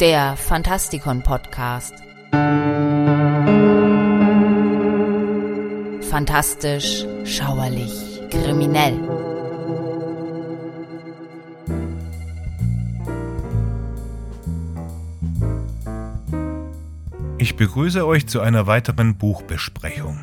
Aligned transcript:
der 0.00 0.36
Fantastikon 0.36 1.22
Podcast. 1.22 1.94
Fantastisch, 6.10 7.06
schauerlich, 7.24 8.20
kriminell. 8.30 8.98
Ich 17.38 17.56
begrüße 17.56 18.06
euch 18.06 18.26
zu 18.26 18.40
einer 18.40 18.66
weiteren 18.66 19.16
Buchbesprechung. 19.16 20.18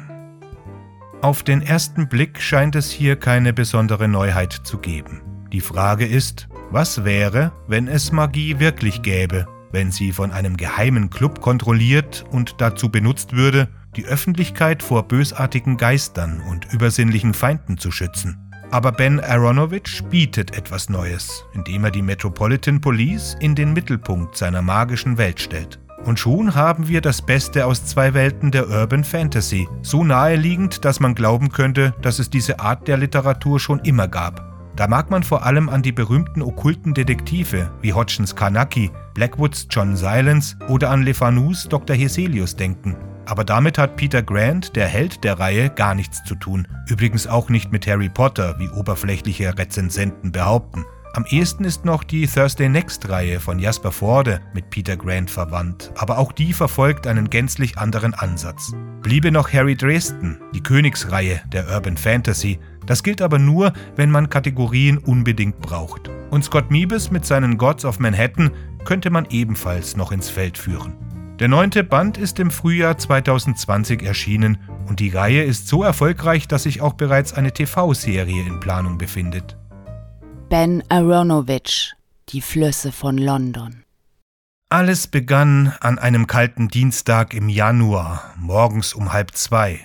Auf 1.21 1.41
den 1.41 1.61
ersten 1.61 2.09
Blick 2.09 2.41
scheint 2.41 2.75
es 2.75 2.91
hier 2.91 3.15
keine 3.15 3.53
besondere 3.53 4.07
Neuheit 4.07 4.53
zu 4.53 4.77
geben. 4.77 5.21
Die 5.51 5.61
Frage 5.61 6.05
ist, 6.05 6.47
was 6.69 7.05
wäre, 7.05 7.51
wenn 7.67 7.87
es 7.87 8.11
Magie 8.11 8.59
wirklich 8.59 9.03
gäbe, 9.03 9.47
wenn 9.73 9.91
sie 9.91 10.13
von 10.13 10.31
einem 10.31 10.55
geheimen 10.55 11.09
Club 11.09 11.41
kontrolliert 11.41 12.23
und 12.31 12.55
dazu 12.59 12.89
benutzt 12.89 13.33
würde, 13.33 13.67
die 13.97 14.05
Öffentlichkeit 14.05 14.81
vor 14.81 15.07
bösartigen 15.07 15.77
Geistern 15.77 16.41
und 16.49 16.71
übersinnlichen 16.71 17.33
Feinden 17.33 17.77
zu 17.77 17.91
schützen. 17.91 18.37
Aber 18.71 18.91
Ben 18.91 19.19
Aronovich 19.19 20.03
bietet 20.09 20.57
etwas 20.57 20.89
Neues, 20.89 21.43
indem 21.53 21.83
er 21.83 21.91
die 21.91 22.01
Metropolitan 22.01 22.81
Police 22.81 23.35
in 23.39 23.53
den 23.53 23.73
Mittelpunkt 23.73 24.37
seiner 24.37 24.61
magischen 24.61 25.17
Welt 25.17 25.39
stellt. 25.39 25.79
Und 26.05 26.19
schon 26.19 26.55
haben 26.55 26.87
wir 26.87 27.01
das 27.01 27.21
Beste 27.21 27.65
aus 27.65 27.85
zwei 27.85 28.13
Welten 28.13 28.51
der 28.51 28.69
Urban 28.69 29.03
Fantasy, 29.03 29.67
so 29.83 30.03
naheliegend, 30.03 30.85
dass 30.85 30.99
man 30.99 31.15
glauben 31.15 31.49
könnte, 31.49 31.93
dass 32.01 32.19
es 32.19 32.29
diese 32.29 32.59
Art 32.59 32.87
der 32.87 32.97
Literatur 32.97 33.59
schon 33.59 33.79
immer 33.79 34.07
gab. 34.07 34.52
Da 34.75 34.87
mag 34.87 35.11
man 35.11 35.21
vor 35.21 35.45
allem 35.45 35.69
an 35.69 35.83
die 35.83 35.91
berühmten 35.91 36.41
okkulten 36.41 36.93
Detektive 36.95 37.71
wie 37.81 37.93
Hodgins 37.93 38.35
Karnacki, 38.35 38.89
Blackwoods 39.13 39.67
John 39.69 39.95
Silence 39.95 40.55
oder 40.67 40.89
an 40.89 41.03
Le 41.03 41.13
Fanus 41.13 41.67
Dr. 41.69 41.95
Heselius 41.95 42.55
denken. 42.55 42.95
Aber 43.25 43.43
damit 43.43 43.77
hat 43.77 43.95
Peter 43.95 44.23
Grant, 44.23 44.75
der 44.75 44.87
Held 44.87 45.23
der 45.23 45.39
Reihe, 45.39 45.69
gar 45.69 45.95
nichts 45.95 46.23
zu 46.23 46.35
tun. 46.35 46.67
Übrigens 46.87 47.27
auch 47.27 47.49
nicht 47.49 47.71
mit 47.71 47.87
Harry 47.87 48.09
Potter, 48.09 48.57
wie 48.57 48.69
oberflächliche 48.69 49.57
Rezensenten 49.57 50.31
behaupten. 50.31 50.85
Am 51.15 51.25
ehesten 51.29 51.63
ist 51.63 51.85
noch 51.85 52.03
die 52.03 52.25
Thursday 52.25 52.67
Next-Reihe 52.67 53.39
von 53.39 53.59
Jasper 53.59 53.91
Forde 53.91 54.41
mit 54.55 54.71
Peter 54.71 54.97
Grant 54.97 55.29
verwandt, 55.29 55.91
aber 55.95 56.17
auch 56.17 56.31
die 56.31 56.53
verfolgt 56.53 57.05
einen 57.05 57.29
gänzlich 57.29 57.77
anderen 57.77 58.15
Ansatz. 58.15 58.73
Bliebe 59.03 59.31
noch 59.31 59.53
Harry 59.53 59.75
Dresden, 59.75 60.39
die 60.55 60.63
Königsreihe 60.63 61.39
der 61.51 61.69
Urban 61.69 61.97
Fantasy, 61.97 62.57
das 62.85 63.03
gilt 63.03 63.21
aber 63.21 63.39
nur, 63.39 63.73
wenn 63.95 64.11
man 64.11 64.29
Kategorien 64.29 64.97
unbedingt 64.97 65.59
braucht. 65.59 66.09
Und 66.29 66.43
Scott 66.43 66.71
Meebus 66.71 67.11
mit 67.11 67.25
seinen 67.25 67.57
Gods 67.57 67.85
of 67.85 67.99
Manhattan 67.99 68.51
könnte 68.85 69.09
man 69.09 69.25
ebenfalls 69.29 69.95
noch 69.95 70.11
ins 70.11 70.29
Feld 70.29 70.57
führen. 70.57 70.93
Der 71.39 71.47
neunte 71.47 71.83
Band 71.83 72.17
ist 72.17 72.39
im 72.39 72.51
Frühjahr 72.51 72.97
2020 72.97 74.03
erschienen 74.03 74.59
und 74.87 74.99
die 74.99 75.09
Reihe 75.09 75.43
ist 75.43 75.67
so 75.67 75.83
erfolgreich, 75.83 76.47
dass 76.47 76.63
sich 76.63 76.81
auch 76.81 76.93
bereits 76.93 77.33
eine 77.33 77.51
TV-Serie 77.51 78.45
in 78.45 78.59
Planung 78.59 78.97
befindet. 78.97 79.57
Ben 80.49 80.83
Aronovich, 80.89 81.93
Die 82.29 82.41
Flüsse 82.41 82.91
von 82.91 83.17
London. 83.17 83.83
Alles 84.69 85.07
begann 85.07 85.73
an 85.81 85.99
einem 85.99 86.27
kalten 86.27 86.67
Dienstag 86.67 87.33
im 87.33 87.49
Januar, 87.49 88.33
morgens 88.37 88.93
um 88.93 89.13
halb 89.13 89.35
zwei, 89.35 89.79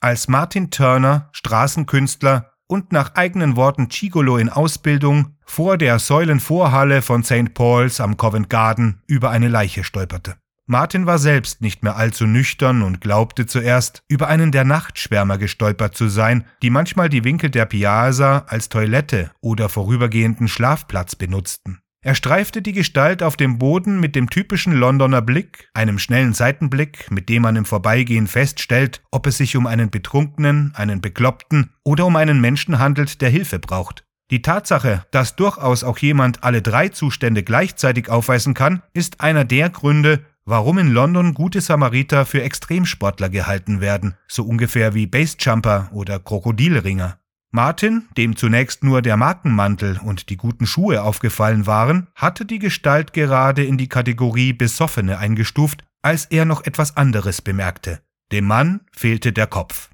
als 0.00 0.28
Martin 0.28 0.70
Turner, 0.70 1.28
Straßenkünstler 1.32 2.52
und 2.66 2.92
nach 2.92 3.14
eigenen 3.14 3.56
Worten 3.56 3.88
Chigolo 3.88 4.36
in 4.38 4.48
Ausbildung, 4.48 5.36
vor 5.44 5.78
der 5.78 5.98
Säulenvorhalle 5.98 7.02
von 7.02 7.22
St. 7.22 7.54
Paul's 7.54 8.00
am 8.00 8.16
Covent 8.16 8.50
Garden 8.50 9.02
über 9.06 9.30
eine 9.30 9.48
Leiche 9.48 9.84
stolperte. 9.84 10.36
Martin 10.68 11.06
war 11.06 11.18
selbst 11.18 11.60
nicht 11.60 11.84
mehr 11.84 11.94
allzu 11.94 12.26
nüchtern 12.26 12.82
und 12.82 13.00
glaubte 13.00 13.46
zuerst, 13.46 14.02
über 14.08 14.26
einen 14.26 14.50
der 14.50 14.64
Nachtschwärmer 14.64 15.38
gestolpert 15.38 15.96
zu 15.96 16.08
sein, 16.08 16.44
die 16.60 16.70
manchmal 16.70 17.08
die 17.08 17.22
Winkel 17.22 17.50
der 17.50 17.66
Piazza 17.66 18.44
als 18.48 18.68
Toilette 18.68 19.30
oder 19.40 19.68
vorübergehenden 19.68 20.48
Schlafplatz 20.48 21.14
benutzten. 21.14 21.82
Er 22.06 22.14
streifte 22.14 22.62
die 22.62 22.72
Gestalt 22.72 23.20
auf 23.20 23.36
dem 23.36 23.58
Boden 23.58 23.98
mit 23.98 24.14
dem 24.14 24.30
typischen 24.30 24.72
Londoner 24.72 25.22
Blick, 25.22 25.68
einem 25.74 25.98
schnellen 25.98 26.34
Seitenblick, 26.34 27.10
mit 27.10 27.28
dem 27.28 27.42
man 27.42 27.56
im 27.56 27.64
Vorbeigehen 27.64 28.28
feststellt, 28.28 29.02
ob 29.10 29.26
es 29.26 29.38
sich 29.38 29.56
um 29.56 29.66
einen 29.66 29.90
Betrunkenen, 29.90 30.70
einen 30.76 31.00
Bekloppten 31.00 31.72
oder 31.82 32.06
um 32.06 32.14
einen 32.14 32.40
Menschen 32.40 32.78
handelt, 32.78 33.20
der 33.22 33.30
Hilfe 33.30 33.58
braucht. 33.58 34.04
Die 34.30 34.40
Tatsache, 34.40 35.04
dass 35.10 35.34
durchaus 35.34 35.82
auch 35.82 35.98
jemand 35.98 36.44
alle 36.44 36.62
drei 36.62 36.90
Zustände 36.90 37.42
gleichzeitig 37.42 38.08
aufweisen 38.08 38.54
kann, 38.54 38.82
ist 38.94 39.20
einer 39.20 39.44
der 39.44 39.68
Gründe, 39.70 40.24
warum 40.44 40.78
in 40.78 40.92
London 40.92 41.34
gute 41.34 41.60
Samariter 41.60 42.24
für 42.24 42.40
Extremsportler 42.40 43.30
gehalten 43.30 43.80
werden, 43.80 44.14
so 44.28 44.44
ungefähr 44.44 44.94
wie 44.94 45.08
Basejumper 45.08 45.90
oder 45.92 46.20
Krokodilringer. 46.20 47.18
Martin, 47.56 48.06
dem 48.18 48.36
zunächst 48.36 48.84
nur 48.84 49.00
der 49.00 49.16
Markenmantel 49.16 49.98
und 50.04 50.28
die 50.28 50.36
guten 50.36 50.66
Schuhe 50.66 51.02
aufgefallen 51.02 51.66
waren, 51.66 52.08
hatte 52.14 52.44
die 52.44 52.58
Gestalt 52.58 53.14
gerade 53.14 53.64
in 53.64 53.78
die 53.78 53.88
Kategorie 53.88 54.52
Besoffene 54.52 55.16
eingestuft, 55.16 55.82
als 56.02 56.26
er 56.26 56.44
noch 56.44 56.66
etwas 56.66 56.98
anderes 56.98 57.40
bemerkte. 57.40 58.02
Dem 58.30 58.44
Mann 58.44 58.82
fehlte 58.92 59.32
der 59.32 59.46
Kopf. 59.46 59.88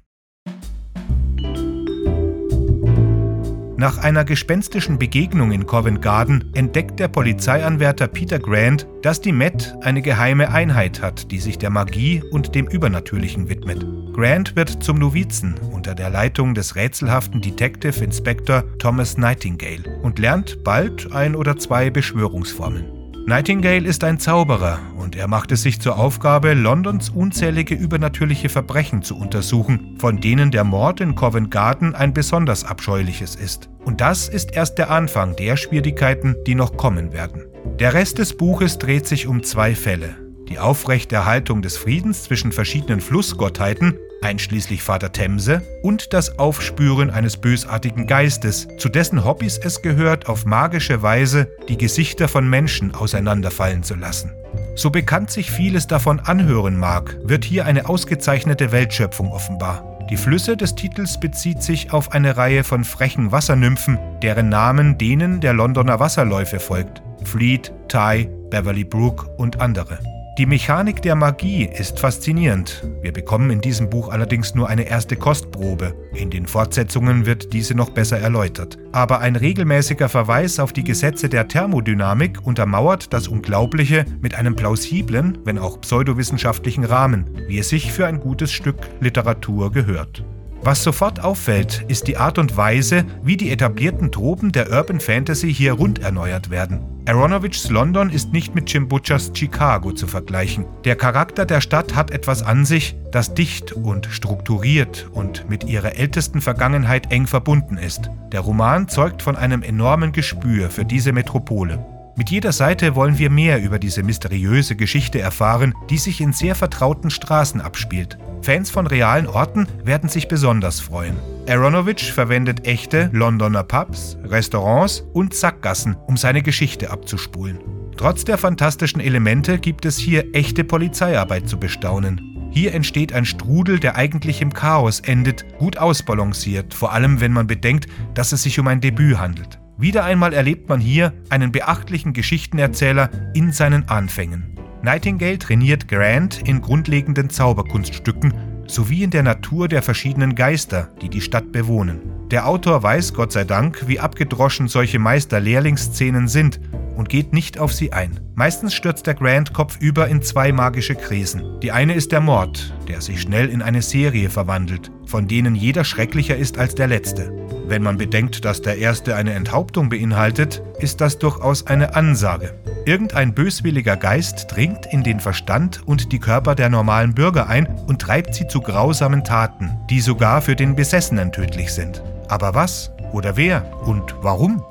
Nach 3.83 3.97
einer 3.97 4.23
gespenstischen 4.23 4.97
Begegnung 4.97 5.51
in 5.51 5.65
Covent 5.65 6.01
Garden 6.01 6.45
entdeckt 6.53 7.01
der 7.01 7.09
Polizeianwärter 7.09 8.07
Peter 8.07 8.39
Grant, 8.39 8.87
dass 9.01 9.19
die 9.19 9.33
Met 9.33 9.75
eine 9.81 10.01
geheime 10.01 10.51
Einheit 10.51 11.01
hat, 11.01 11.31
die 11.31 11.39
sich 11.39 11.57
der 11.57 11.69
Magie 11.69 12.23
und 12.31 12.55
dem 12.55 12.65
Übernatürlichen 12.67 13.49
widmet. 13.49 13.85
Grant 14.13 14.55
wird 14.55 14.81
zum 14.81 14.99
Novizen 14.99 15.55
unter 15.69 15.95
der 15.95 16.09
Leitung 16.09 16.53
des 16.53 16.77
rätselhaften 16.77 17.41
Detective 17.41 18.01
Inspector 18.01 18.63
Thomas 18.79 19.17
Nightingale 19.17 19.99
und 20.01 20.17
lernt 20.17 20.63
bald 20.63 21.11
ein 21.11 21.35
oder 21.35 21.57
zwei 21.57 21.89
Beschwörungsformeln. 21.89 22.85
Nightingale 23.25 23.85
ist 23.85 24.05
ein 24.05 24.17
Zauberer 24.17 24.79
und 25.13 25.19
er 25.19 25.27
macht 25.27 25.51
es 25.51 25.61
sich 25.61 25.79
zur 25.79 25.99
Aufgabe, 25.99 26.55
Londons 26.55 27.09
unzählige 27.11 27.75
übernatürliche 27.75 28.49
Verbrechen 28.49 29.03
zu 29.03 29.15
untersuchen, 29.15 29.95
von 29.99 30.19
denen 30.19 30.49
der 30.49 30.63
Mord 30.63 31.01
in 31.01 31.13
Covent 31.13 31.51
Garden 31.51 31.93
ein 31.93 32.15
besonders 32.15 32.63
abscheuliches 32.63 33.35
ist. 33.35 33.69
Und 33.85 34.01
das 34.01 34.27
ist 34.27 34.55
erst 34.55 34.79
der 34.79 34.89
Anfang 34.89 35.35
der 35.35 35.55
Schwierigkeiten, 35.55 36.35
die 36.47 36.55
noch 36.55 36.77
kommen 36.77 37.13
werden. 37.13 37.43
Der 37.79 37.93
Rest 37.93 38.17
des 38.17 38.35
Buches 38.35 38.79
dreht 38.79 39.05
sich 39.05 39.27
um 39.27 39.43
zwei 39.43 39.75
Fälle. 39.75 40.15
Die 40.49 40.57
Aufrechterhaltung 40.57 41.61
des 41.61 41.77
Friedens 41.77 42.23
zwischen 42.23 42.51
verschiedenen 42.51 42.99
Flussgottheiten 42.99 43.99
einschließlich 44.23 44.81
Vater 44.81 45.11
Themse, 45.11 45.61
und 45.83 46.13
das 46.13 46.39
Aufspüren 46.39 47.09
eines 47.09 47.37
bösartigen 47.37 48.07
Geistes, 48.07 48.67
zu 48.77 48.89
dessen 48.89 49.23
Hobbys 49.25 49.59
es 49.61 49.81
gehört, 49.81 50.27
auf 50.27 50.45
magische 50.45 51.01
Weise 51.01 51.49
die 51.67 51.77
Gesichter 51.77 52.27
von 52.27 52.49
Menschen 52.49 52.95
auseinanderfallen 52.95 53.83
zu 53.83 53.95
lassen. 53.95 54.31
So 54.75 54.89
bekannt 54.89 55.29
sich 55.29 55.51
vieles 55.51 55.87
davon 55.87 56.19
anhören 56.19 56.77
mag, 56.77 57.17
wird 57.23 57.45
hier 57.45 57.65
eine 57.65 57.87
ausgezeichnete 57.87 58.71
Weltschöpfung 58.71 59.31
offenbar. 59.31 59.93
Die 60.09 60.17
Flüsse 60.17 60.57
des 60.57 60.75
Titels 60.75 61.19
bezieht 61.19 61.63
sich 61.63 61.93
auf 61.93 62.11
eine 62.11 62.35
Reihe 62.37 62.63
von 62.63 62.83
frechen 62.83 63.31
Wassernymphen, 63.31 63.97
deren 64.21 64.49
Namen 64.49 64.97
denen 64.97 65.41
der 65.41 65.53
Londoner 65.53 65.99
Wasserläufe 65.99 66.59
folgt. 66.59 67.01
Fleet, 67.23 67.71
Ty, 67.87 68.29
Beverly 68.49 68.83
Brook 68.83 69.29
und 69.37 69.61
andere. 69.61 69.99
Die 70.39 70.47
Mechanik 70.47 71.03
der 71.03 71.13
Magie 71.13 71.65
ist 71.65 71.99
faszinierend. 71.99 72.83
Wir 73.03 73.13
bekommen 73.13 73.51
in 73.51 73.61
diesem 73.61 73.91
Buch 73.91 74.09
allerdings 74.09 74.55
nur 74.55 74.67
eine 74.67 74.87
erste 74.89 75.15
Kostprobe. 75.15 75.93
In 76.15 76.31
den 76.31 76.47
Fortsetzungen 76.47 77.27
wird 77.27 77.53
diese 77.53 77.75
noch 77.75 77.91
besser 77.91 78.17
erläutert. 78.17 78.79
Aber 78.93 79.19
ein 79.19 79.35
regelmäßiger 79.35 80.09
Verweis 80.09 80.59
auf 80.59 80.73
die 80.73 80.83
Gesetze 80.83 81.29
der 81.29 81.47
Thermodynamik 81.47 82.47
untermauert 82.47 83.13
das 83.13 83.27
Unglaubliche 83.27 84.05
mit 84.21 84.33
einem 84.33 84.55
plausiblen, 84.55 85.37
wenn 85.45 85.59
auch 85.59 85.79
pseudowissenschaftlichen 85.79 86.83
Rahmen, 86.83 87.29
wie 87.47 87.59
es 87.59 87.69
sich 87.69 87.91
für 87.91 88.07
ein 88.07 88.19
gutes 88.19 88.51
Stück 88.51 88.77
Literatur 89.01 89.71
gehört. 89.71 90.25
Was 90.65 90.81
sofort 90.81 91.19
auffällt, 91.19 91.83
ist 91.89 92.07
die 92.07 92.15
Art 92.15 92.37
und 92.37 92.55
Weise, 92.55 93.03
wie 93.21 93.35
die 93.35 93.51
etablierten 93.51 94.13
Tropen 94.13 94.53
der 94.53 94.71
Urban 94.71 95.01
Fantasy 95.01 95.53
hier 95.53 95.73
rund 95.73 95.99
erneuert 95.99 96.51
werden. 96.51 96.79
Aronovichs 97.05 97.69
London 97.69 98.09
ist 98.09 98.31
nicht 98.31 98.55
mit 98.55 98.71
Jim 98.71 98.87
Butchers 98.87 99.31
Chicago 99.33 99.91
zu 99.91 100.07
vergleichen. 100.07 100.63
Der 100.85 100.95
Charakter 100.95 101.45
der 101.45 101.59
Stadt 101.59 101.95
hat 101.95 102.11
etwas 102.11 102.43
an 102.43 102.63
sich, 102.63 102.95
das 103.11 103.33
dicht 103.33 103.73
und 103.73 104.05
strukturiert 104.05 105.09
und 105.11 105.49
mit 105.49 105.65
ihrer 105.65 105.97
ältesten 105.97 106.39
Vergangenheit 106.39 107.11
eng 107.11 107.27
verbunden 107.27 107.77
ist. 107.77 108.09
Der 108.31 108.39
Roman 108.39 108.87
zeugt 108.87 109.21
von 109.21 109.35
einem 109.35 109.63
enormen 109.63 110.13
Gespür 110.13 110.69
für 110.69 110.85
diese 110.85 111.11
Metropole. 111.11 111.85
Mit 112.15 112.29
jeder 112.29 112.51
Seite 112.51 112.93
wollen 112.93 113.17
wir 113.17 113.31
mehr 113.31 113.59
über 113.63 113.79
diese 113.79 114.03
mysteriöse 114.03 114.75
Geschichte 114.75 115.19
erfahren, 115.19 115.73
die 115.89 115.97
sich 115.97 116.21
in 116.21 116.31
sehr 116.31 116.53
vertrauten 116.53 117.09
Straßen 117.09 117.59
abspielt. 117.59 118.19
Fans 118.43 118.69
von 118.69 118.85
realen 118.85 119.25
Orten 119.25 119.67
werden 119.83 120.09
sich 120.09 120.27
besonders 120.27 120.79
freuen. 120.79 121.17
Aronovich 121.49 122.13
verwendet 122.13 122.67
echte 122.67 123.09
Londoner 123.13 123.63
Pubs, 123.63 124.17
Restaurants 124.23 125.03
und 125.13 125.33
Sackgassen, 125.33 125.95
um 126.05 126.15
seine 126.15 126.43
Geschichte 126.43 126.91
abzuspulen. 126.91 127.57
Trotz 127.97 128.23
der 128.25 128.37
fantastischen 128.37 129.01
Elemente 129.01 129.57
gibt 129.57 129.85
es 129.85 129.97
hier 129.97 130.35
echte 130.35 130.63
Polizeiarbeit 130.63 131.49
zu 131.49 131.57
bestaunen. 131.57 132.51
Hier 132.51 132.75
entsteht 132.75 133.13
ein 133.13 133.25
Strudel, 133.25 133.79
der 133.79 133.95
eigentlich 133.95 134.39
im 134.41 134.53
Chaos 134.53 134.99
endet, 134.99 135.45
gut 135.57 135.79
ausbalanciert, 135.79 136.75
vor 136.75 136.93
allem 136.93 137.21
wenn 137.21 137.33
man 137.33 137.47
bedenkt, 137.47 137.87
dass 138.13 138.33
es 138.33 138.43
sich 138.43 138.59
um 138.59 138.67
ein 138.67 138.81
Debüt 138.81 139.17
handelt. 139.17 139.62
Wieder 139.83 140.05
einmal 140.05 140.31
erlebt 140.31 140.69
man 140.69 140.79
hier 140.79 141.11
einen 141.27 141.51
beachtlichen 141.51 142.13
Geschichtenerzähler 142.13 143.09
in 143.33 143.51
seinen 143.51 143.89
Anfängen. 143.89 144.57
Nightingale 144.81 145.37
trainiert 145.37 145.89
Grant 145.89 146.41
in 146.47 146.61
grundlegenden 146.61 147.29
Zauberkunststücken 147.29 148.33
sowie 148.65 149.03
in 149.03 149.09
der 149.09 149.23
Natur 149.23 149.67
der 149.67 149.81
verschiedenen 149.81 150.35
Geister, 150.35 150.89
die 151.01 151.09
die 151.09 151.19
Stadt 151.19 151.51
bewohnen. 151.51 151.99
Der 152.31 152.47
Autor 152.47 152.81
weiß, 152.81 153.13
Gott 153.13 153.33
sei 153.33 153.43
Dank, 153.43 153.83
wie 153.85 153.99
abgedroschen 153.99 154.69
solche 154.69 154.99
Meister-Lehrlingsszenen 154.99 156.29
sind 156.29 156.61
und 156.95 157.09
geht 157.09 157.33
nicht 157.33 157.59
auf 157.59 157.73
sie 157.73 157.91
ein. 157.91 158.21
Meistens 158.35 158.73
stürzt 158.73 159.05
der 159.05 159.15
Grant 159.15 159.51
kopfüber 159.51 160.07
in 160.07 160.21
zwei 160.21 160.53
magische 160.53 160.95
Krisen. 160.95 161.59
Die 161.61 161.73
eine 161.73 161.93
ist 161.93 162.13
der 162.13 162.21
Mord, 162.21 162.73
der 162.87 163.01
sich 163.01 163.19
schnell 163.19 163.49
in 163.49 163.61
eine 163.61 163.81
Serie 163.81 164.29
verwandelt, 164.29 164.91
von 165.05 165.27
denen 165.27 165.55
jeder 165.55 165.83
schrecklicher 165.83 166.37
ist 166.37 166.57
als 166.57 166.73
der 166.73 166.87
letzte. 166.87 167.42
Wenn 167.73 167.81
man 167.81 167.97
bedenkt, 167.97 168.45
dass 168.45 168.61
der 168.61 168.77
erste 168.77 169.15
eine 169.15 169.33
Enthauptung 169.33 169.89
beinhaltet, 169.89 170.61
ist 170.77 171.01
das 171.01 171.17
durchaus 171.17 171.65
eine 171.65 171.95
Ansage. 171.95 172.53
Irgendein 172.85 173.33
böswilliger 173.33 173.97
Geist 173.97 174.45
dringt 174.47 174.85
in 174.91 175.01
den 175.01 175.19
Verstand 175.19 175.81
und 175.87 176.11
die 176.11 176.19
Körper 176.19 176.53
der 176.53 176.69
normalen 176.69 177.15
Bürger 177.15 177.49
ein 177.49 177.65
und 177.87 177.99
treibt 177.99 178.35
sie 178.35 178.45
zu 178.45 178.61
grausamen 178.61 179.23
Taten, 179.23 179.71
die 179.89 180.01
sogar 180.01 180.43
für 180.43 180.55
den 180.55 180.75
Besessenen 180.75 181.31
tödlich 181.31 181.73
sind. 181.73 182.03
Aber 182.27 182.53
was 182.53 182.91
oder 183.11 183.37
wer 183.37 183.65
und 183.87 184.13
warum? 184.21 184.63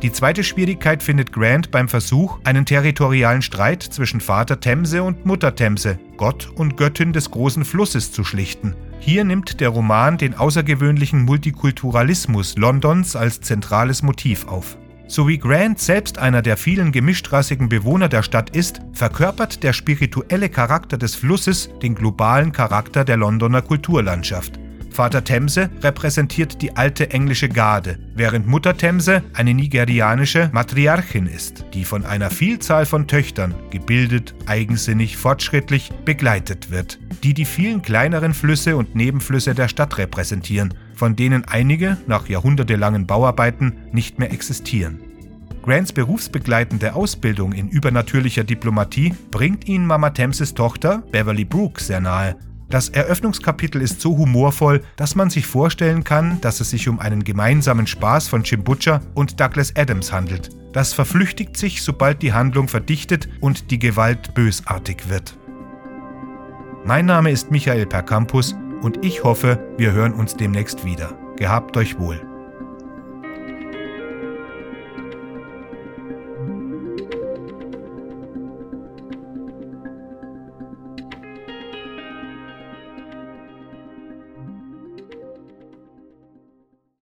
Die 0.00 0.10
zweite 0.10 0.44
Schwierigkeit 0.44 1.02
findet 1.02 1.30
Grant 1.30 1.70
beim 1.70 1.90
Versuch, 1.90 2.38
einen 2.44 2.64
territorialen 2.64 3.42
Streit 3.42 3.82
zwischen 3.82 4.22
Vater 4.22 4.60
Themse 4.60 5.02
und 5.02 5.26
Mutter 5.26 5.54
Themse, 5.54 5.98
Gott 6.16 6.50
und 6.54 6.78
Göttin 6.78 7.12
des 7.12 7.30
großen 7.30 7.66
Flusses, 7.66 8.12
zu 8.12 8.24
schlichten. 8.24 8.74
Hier 9.06 9.22
nimmt 9.24 9.60
der 9.60 9.68
Roman 9.68 10.16
den 10.16 10.32
außergewöhnlichen 10.32 11.26
Multikulturalismus 11.26 12.56
Londons 12.56 13.16
als 13.16 13.42
zentrales 13.42 14.02
Motiv 14.02 14.48
auf. 14.48 14.78
So 15.08 15.28
wie 15.28 15.36
Grant 15.36 15.78
selbst 15.78 16.16
einer 16.16 16.40
der 16.40 16.56
vielen 16.56 16.90
gemischtrassigen 16.90 17.68
Bewohner 17.68 18.08
der 18.08 18.22
Stadt 18.22 18.56
ist, 18.56 18.80
verkörpert 18.94 19.62
der 19.62 19.74
spirituelle 19.74 20.48
Charakter 20.48 20.96
des 20.96 21.16
Flusses 21.16 21.68
den 21.82 21.94
globalen 21.94 22.52
Charakter 22.52 23.04
der 23.04 23.18
Londoner 23.18 23.60
Kulturlandschaft. 23.60 24.58
Vater 24.94 25.24
Themse 25.24 25.70
repräsentiert 25.82 26.62
die 26.62 26.76
alte 26.76 27.10
englische 27.10 27.48
Garde, 27.48 27.98
während 28.14 28.46
Mutter 28.46 28.76
Themse 28.76 29.24
eine 29.34 29.52
nigerianische 29.52 30.50
Matriarchin 30.52 31.26
ist, 31.26 31.64
die 31.74 31.84
von 31.84 32.04
einer 32.04 32.30
Vielzahl 32.30 32.86
von 32.86 33.08
Töchtern, 33.08 33.56
gebildet, 33.70 34.36
eigensinnig, 34.46 35.16
fortschrittlich, 35.16 35.90
begleitet 36.04 36.70
wird, 36.70 37.00
die 37.24 37.34
die 37.34 37.44
vielen 37.44 37.82
kleineren 37.82 38.34
Flüsse 38.34 38.76
und 38.76 38.94
Nebenflüsse 38.94 39.56
der 39.56 39.66
Stadt 39.66 39.98
repräsentieren, 39.98 40.74
von 40.94 41.16
denen 41.16 41.44
einige 41.44 41.96
nach 42.06 42.28
jahrhundertelangen 42.28 43.04
Bauarbeiten 43.04 43.72
nicht 43.90 44.20
mehr 44.20 44.32
existieren. 44.32 45.00
Grants 45.64 45.92
berufsbegleitende 45.92 46.94
Ausbildung 46.94 47.52
in 47.52 47.68
übernatürlicher 47.68 48.44
Diplomatie 48.44 49.12
bringt 49.32 49.66
ihn 49.66 49.86
Mama 49.86 50.10
Thamses 50.10 50.54
Tochter 50.54 51.02
Beverly 51.10 51.44
Brooke 51.44 51.82
sehr 51.82 52.00
nahe, 52.00 52.36
das 52.68 52.88
Eröffnungskapitel 52.88 53.82
ist 53.82 54.00
so 54.00 54.16
humorvoll, 54.16 54.82
dass 54.96 55.14
man 55.14 55.30
sich 55.30 55.46
vorstellen 55.46 56.02
kann, 56.02 56.40
dass 56.40 56.60
es 56.60 56.70
sich 56.70 56.88
um 56.88 56.98
einen 56.98 57.22
gemeinsamen 57.22 57.86
Spaß 57.86 58.28
von 58.28 58.42
Jim 58.42 58.64
Butcher 58.64 59.00
und 59.14 59.38
Douglas 59.40 59.74
Adams 59.76 60.12
handelt. 60.12 60.50
Das 60.72 60.92
verflüchtigt 60.92 61.56
sich, 61.56 61.82
sobald 61.82 62.22
die 62.22 62.32
Handlung 62.32 62.68
verdichtet 62.68 63.28
und 63.40 63.70
die 63.70 63.78
Gewalt 63.78 64.34
bösartig 64.34 65.08
wird. 65.08 65.38
Mein 66.84 67.06
Name 67.06 67.30
ist 67.30 67.50
Michael 67.50 67.86
Percampus 67.86 68.56
und 68.82 69.04
ich 69.04 69.22
hoffe, 69.24 69.58
wir 69.78 69.92
hören 69.92 70.12
uns 70.12 70.36
demnächst 70.36 70.84
wieder. 70.84 71.16
Gehabt 71.36 71.76
euch 71.76 71.98
wohl. 71.98 72.33